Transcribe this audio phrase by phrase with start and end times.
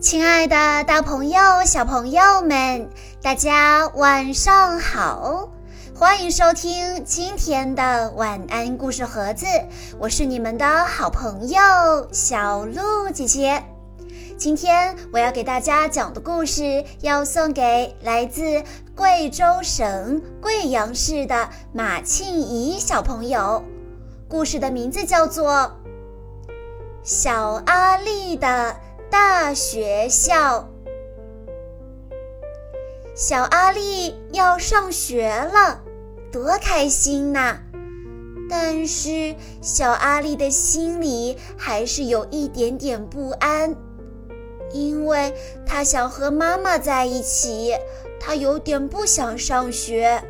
[0.00, 2.90] 亲爱的，大朋友、小朋友们，
[3.22, 5.48] 大家晚上好！
[5.94, 9.46] 欢迎收听今天的晚安故事盒子，
[9.98, 11.58] 我是你们的好朋友
[12.12, 13.62] 小鹿姐姐。
[14.36, 18.62] 今天我要给大家讲的故事，要送给来自
[18.94, 23.64] 贵州省贵阳市的马庆怡小朋友。
[24.28, 25.52] 故事的名字叫做
[27.02, 28.46] 《小阿力的》。
[29.14, 30.68] 大学校，
[33.14, 35.80] 小阿力要上学了，
[36.32, 37.58] 多开心呐！
[38.50, 43.76] 但是小阿力的心里还是有一点点不安，
[44.72, 45.32] 因为
[45.64, 47.72] 他想和妈妈在一起，
[48.18, 50.20] 他有点不想上学。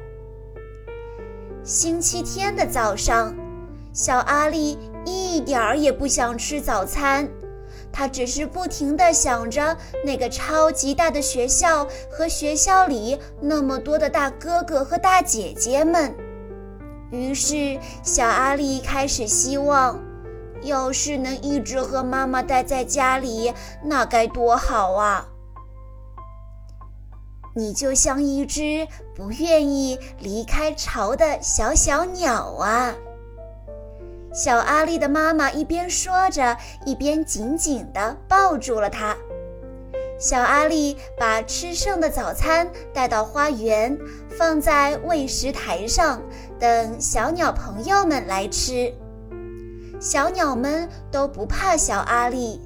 [1.62, 3.34] 星期天的早上，
[3.94, 7.27] 小阿力一点儿也不想吃早餐。
[7.96, 16.12] 他只是不停地想着那个超级大的学校和学校里那么多的大哥哥和大姐姐们。
[17.12, 20.02] 于是，小阿力开始希望，
[20.62, 23.54] 要是能一直和妈妈待在家里，
[23.84, 25.28] 那该多好啊！
[27.54, 32.92] 你就像一只不愿意离开巢的小小鸟啊！
[34.34, 39.16] 小阿力的妈妈一边说着，一边紧紧地抱住了他。
[40.18, 43.96] 小阿力把吃剩的早餐带到花园，
[44.36, 46.20] 放在喂食台上，
[46.58, 48.92] 等小鸟朋友们来吃。
[50.00, 52.60] 小鸟们都不怕小阿力，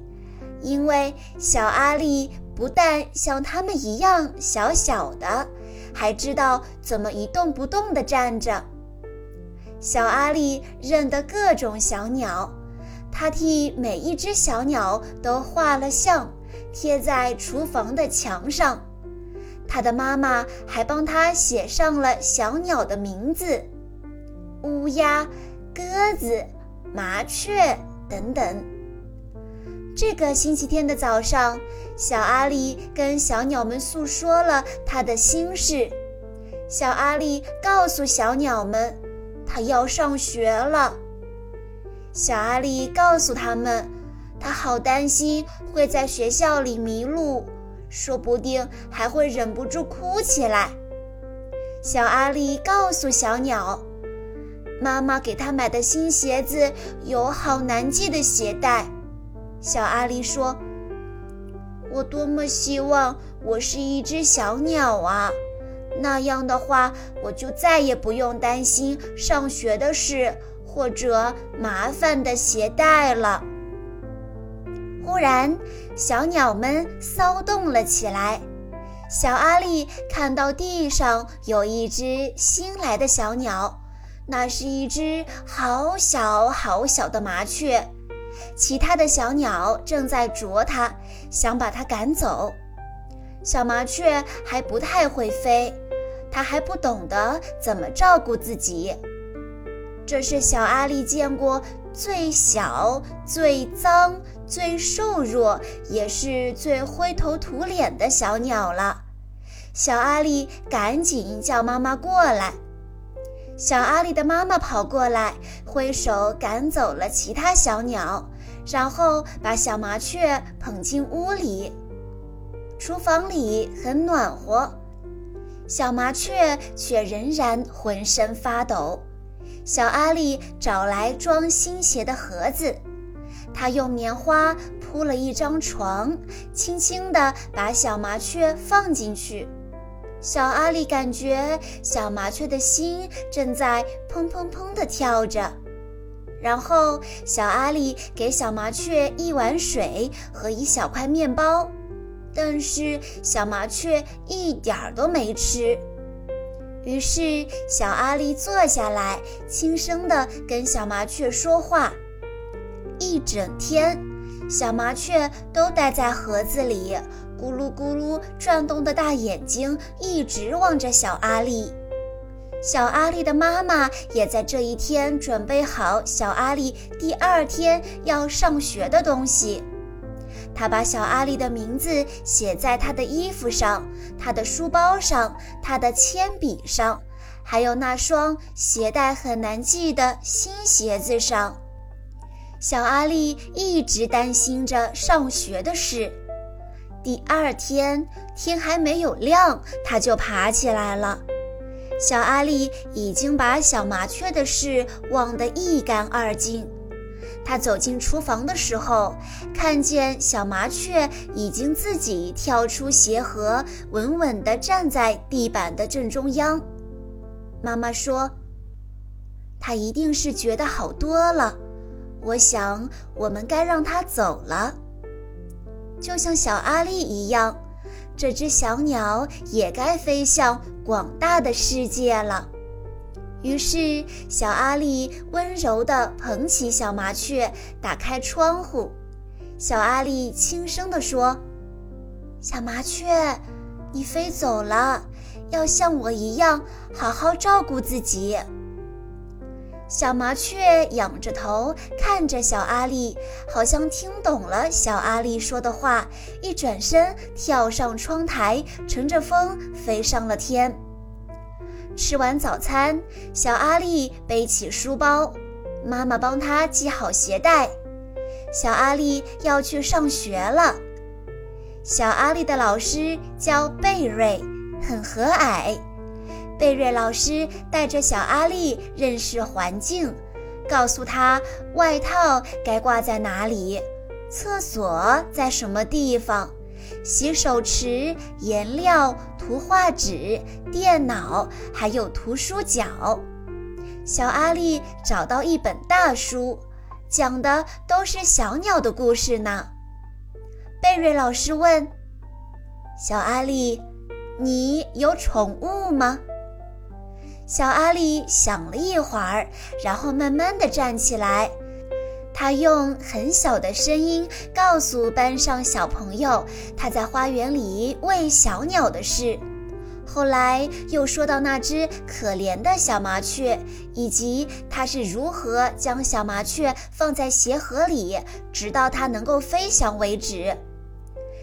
[0.61, 5.47] 因为小阿力不但像它们一样小小的，
[5.93, 8.63] 还知道怎么一动不动地站着。
[9.79, 12.51] 小阿力认得各种小鸟，
[13.11, 16.29] 他替每一只小鸟都画了像，
[16.73, 18.81] 贴在厨房的墙上。
[19.67, 23.63] 他的妈妈还帮他写上了小鸟的名字：
[24.63, 25.25] 乌鸦、
[25.73, 25.81] 鸽
[26.17, 26.43] 子、
[26.93, 27.77] 麻雀
[28.09, 28.63] 等等。
[29.95, 31.59] 这个星期天的早上，
[31.95, 35.89] 小阿力跟小鸟们诉说了他的心事。
[36.67, 39.08] 小阿力告诉小鸟们。
[39.51, 40.93] 他要上学了，
[42.13, 43.89] 小阿力告诉他们，
[44.39, 45.43] 他好担心
[45.73, 47.43] 会在学校里迷路，
[47.89, 50.69] 说不定还会忍不住哭起来。
[51.81, 53.79] 小阿力告诉小鸟，
[54.79, 56.71] 妈妈给他买的新鞋子
[57.03, 58.85] 有好难系的鞋带。
[59.59, 60.55] 小阿力说
[61.91, 65.31] ：“我多么希望我是一只小鸟啊！”
[65.97, 70.33] 那样的话，我就再也不用担心上学的事
[70.65, 73.43] 或者麻烦的鞋带了。
[75.03, 75.57] 忽然，
[75.95, 78.39] 小鸟们骚动了起来。
[79.09, 83.81] 小阿力看到地上有一只新来的小鸟，
[84.27, 87.83] 那是一只好小好小的麻雀。
[88.55, 90.93] 其他的小鸟正在啄它，
[91.31, 92.53] 想把它赶走。
[93.43, 95.73] 小麻雀还不太会飞，
[96.31, 98.93] 它还不懂得怎么照顾自己。
[100.05, 101.61] 这是小阿力见过
[101.93, 109.03] 最小、最脏、最瘦弱，也是最灰头土脸的小鸟了。
[109.73, 112.53] 小阿力赶紧叫妈妈过来。
[113.55, 115.33] 小阿力的妈妈跑过来，
[115.65, 118.27] 挥手赶走了其他小鸟，
[118.65, 121.71] 然后把小麻雀捧进屋里。
[122.79, 124.73] 厨房里很暖和，
[125.67, 129.01] 小麻雀却仍然浑身发抖。
[129.65, 132.73] 小阿力找来装新鞋的盒子，
[133.53, 136.17] 他用棉花铺了一张床，
[136.53, 139.45] 轻轻地把小麻雀放进去。
[140.21, 145.51] 小阿力感觉小麻雀的心正在砰砰砰地跳着。
[146.41, 151.69] 然后，小阿力给小麻雀一碗水和一小块面包。
[152.33, 155.77] 但是小麻雀一点儿都没吃。
[156.85, 161.91] 于是小阿力坐下来，轻声地跟小麻雀说话。
[162.99, 163.97] 一整天，
[164.49, 166.95] 小麻雀都待在盒子里，
[167.39, 171.71] 咕噜咕噜转动的大眼睛一直望着小阿力。
[172.61, 179.63] 小阿力的妈妈也在这一天准备好小阿力第二天要上学的东西。
[180.59, 183.87] 他把小阿力的名字写在他的衣服上、
[184.19, 185.33] 他的书包上、
[185.63, 187.01] 他的铅笔上，
[187.45, 191.55] 还有那双鞋带很难系的新鞋子上。
[192.59, 196.11] 小阿力一直担心着上学的事。
[197.01, 198.05] 第二天
[198.35, 201.19] 天还没有亮，他就爬起来了。
[201.97, 206.69] 小阿力已经把小麻雀的事忘得一干二净。
[207.43, 209.15] 他走进厨房的时候，
[209.53, 216.61] 看见小麻雀已经自己跳出鞋盒，稳稳地站在地板的正中央。
[217.63, 218.29] 妈妈说
[219.59, 221.55] ：“它一定是觉得好多了。”
[222.21, 224.75] 我想，我们该让它走了，
[225.99, 227.57] 就像小阿力一样，
[228.15, 232.47] 这只小鸟也该飞向广大的世界了。
[233.41, 237.51] 于是，小阿力温柔地捧起小麻雀，
[237.81, 238.91] 打开窗户。
[239.57, 241.37] 小阿力轻声地说
[242.41, 243.39] ：“小麻雀，
[243.93, 245.03] 你飞走了，
[245.51, 246.61] 要像我一样
[246.93, 248.37] 好好照顾自己。”
[249.87, 253.17] 小麻雀仰着头看着小阿力，
[253.53, 256.07] 好像听懂了小阿力说的话，
[256.41, 260.77] 一转身跳上窗台，乘着风飞上了天。
[261.99, 262.97] 吃完早餐，
[263.33, 265.33] 小阿力背起书包，
[265.85, 267.69] 妈妈帮他系好鞋带。
[268.53, 270.73] 小阿力要去上学了。
[271.83, 274.41] 小阿力的老师叫贝瑞，
[274.81, 275.77] 很和蔼。
[276.57, 280.15] 贝瑞老师带着小阿力认识环境，
[280.69, 281.39] 告诉他
[281.75, 283.81] 外套该挂在哪里，
[284.29, 286.49] 厕所在什么地方，
[287.03, 290.39] 洗手池、颜料、图画纸、
[290.71, 293.19] 电脑，还有图书角。
[294.05, 296.59] 小阿力找到一本大书，
[297.09, 299.67] 讲的都是小鸟的故事呢。
[300.81, 301.87] 贝瑞老师问
[302.97, 303.81] 小阿力
[304.39, 306.17] ：“你有宠物吗？”
[307.45, 309.47] 小阿力想了一会儿，
[309.83, 311.49] 然后慢慢的站起来。
[312.41, 314.25] 他用很小的声音
[314.55, 316.45] 告诉班上小朋友
[316.77, 319.37] 他在花园里喂小鸟的事。
[320.07, 323.59] 后来又说到那只可怜的小麻雀，
[323.93, 328.17] 以及他是如何将小麻雀放在鞋盒里，
[328.53, 330.55] 直到它能够飞翔为止。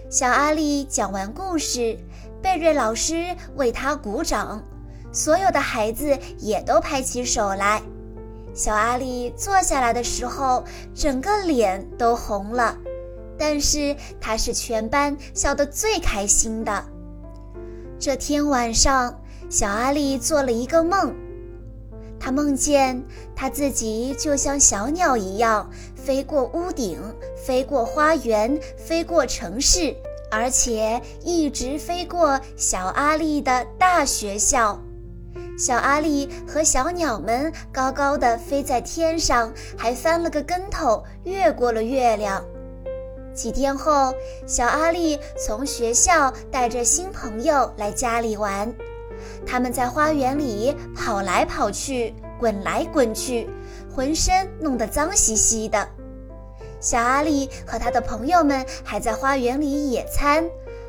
[0.08, 1.98] 小阿力讲完故事，
[2.40, 4.64] 贝瑞老师为他鼓掌。
[5.12, 7.82] 所有的孩子也都拍起手来。
[8.56, 10.64] 小阿力坐下来的时候，
[10.94, 12.74] 整个脸都红了，
[13.38, 16.82] 但是他是全班笑得最开心的。
[17.98, 19.20] 这天晚上，
[19.50, 21.14] 小阿力做了一个梦，
[22.18, 23.04] 他梦见
[23.34, 26.98] 他自己就像小鸟一样，飞过屋顶，
[27.36, 29.94] 飞过花园，飞过城市，
[30.30, 34.80] 而且一直飞过小阿力的大学校。
[35.56, 42.44] 小阿力和小鸟们高高的飞在天上，还翻了个跟头，越过了月亮。
[43.34, 44.14] 几天后，
[44.46, 48.70] 小阿力从学校带着新朋友来家里玩，
[49.46, 53.48] 他们在花园里跑来跑去，滚来滚去，
[53.94, 55.88] 浑身弄得脏兮兮的。
[56.80, 60.44] 小阿力和他的朋友们还在花园里野餐，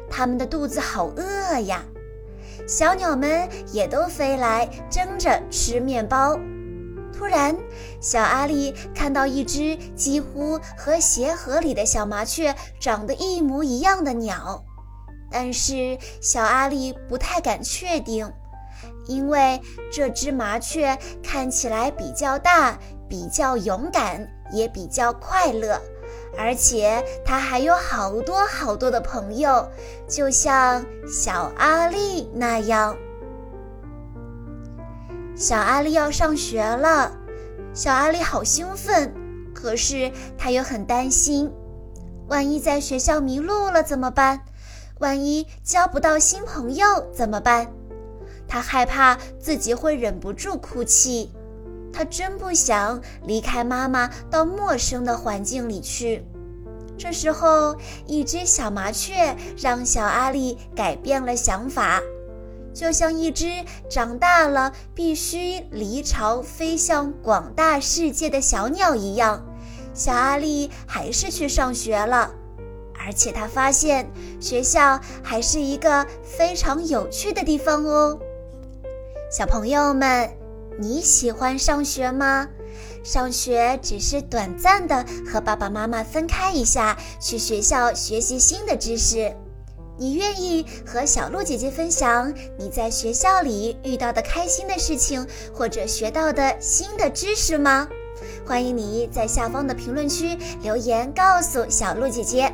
[0.10, 1.86] 他们的肚子好饿呀。
[2.68, 6.38] 小鸟们也都飞来争着吃面包。
[7.14, 7.58] 突然，
[8.00, 14.64] 小阿力看到一只几乎和鞋盒里的小麻雀长得一模一样的鸟，
[15.32, 18.32] 但是小阿力不太敢确定，
[19.08, 19.60] 因为
[19.92, 22.78] 这只麻雀看起来比较大，
[23.10, 25.82] 比较勇敢，也比较快乐。
[26.36, 29.70] 而且他还有好多好多的朋友，
[30.08, 32.98] 就像小阿力那样。
[35.36, 37.12] 小阿力要上学了，
[37.74, 39.14] 小阿力好兴奋，
[39.54, 41.52] 可是他又很担心，
[42.28, 44.42] 万一在学校迷路了怎么办？
[45.00, 47.72] 万一交不到新朋友怎么办？
[48.48, 51.32] 他害怕自己会忍不住哭泣。
[51.92, 56.24] 他真不想离开妈妈，到陌生的环境里去。
[56.98, 57.76] 这时候，
[58.06, 62.02] 一只小麻雀让小阿力改变了想法，
[62.74, 69.46] 就像一只长大了必须离巢飞向广大世界的小鸟一样。
[69.94, 72.32] 小阿力还是去上学了，
[73.00, 78.18] 而且他发现学校还是一个非常有趣的地方哦。
[79.32, 80.28] 小朋友们。
[80.80, 82.48] 你喜欢上学吗？
[83.04, 89.36] 上学只是短暂的和爸爸妈妈分开一下，去学校学习新的知识。
[89.98, 97.88] 你愿意和小鹿姐姐分享你在学校里遇到的开心的事情，或者学到的新的知识吗？
[98.46, 102.54] 欢迎你在下方的评论区留言告诉小鹿姐姐。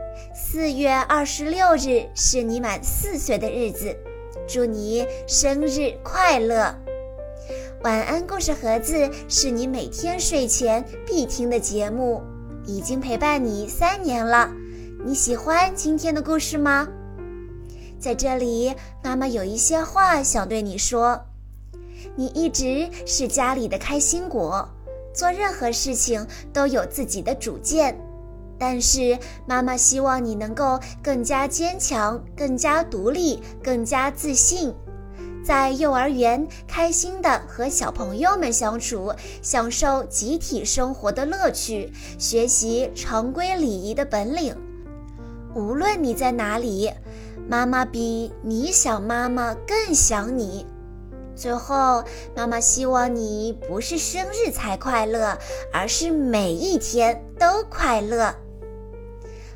[0.51, 3.95] 四月二十六日是你满四岁的日子，
[4.45, 6.75] 祝你生日快乐！
[7.83, 12.21] 晚安故事盒子是你每天睡前必听的节目，
[12.65, 14.51] 已经陪伴你三年了。
[15.05, 16.85] 你喜欢今天的故事吗？
[17.97, 21.17] 在这里，妈妈有一些话想对你说：
[22.13, 24.67] 你一直是家里的开心果，
[25.13, 27.97] 做任何事情都有自己的主见。
[28.63, 34.71] 但是，妈妈希望你能够更加坚强、更加独立、更加自信，
[35.43, 44.55] 在幼儿园开心的和小朋友们相处，享受集体生活的乐趣，学习常规礼仪的本领。
[45.55, 46.91] 无论你在哪里，
[47.49, 50.67] 妈妈比你想妈妈更想你。
[51.35, 52.03] 最后，
[52.35, 55.35] 妈妈希望你不是生日才快乐，
[55.73, 58.31] 而是每一天都快乐。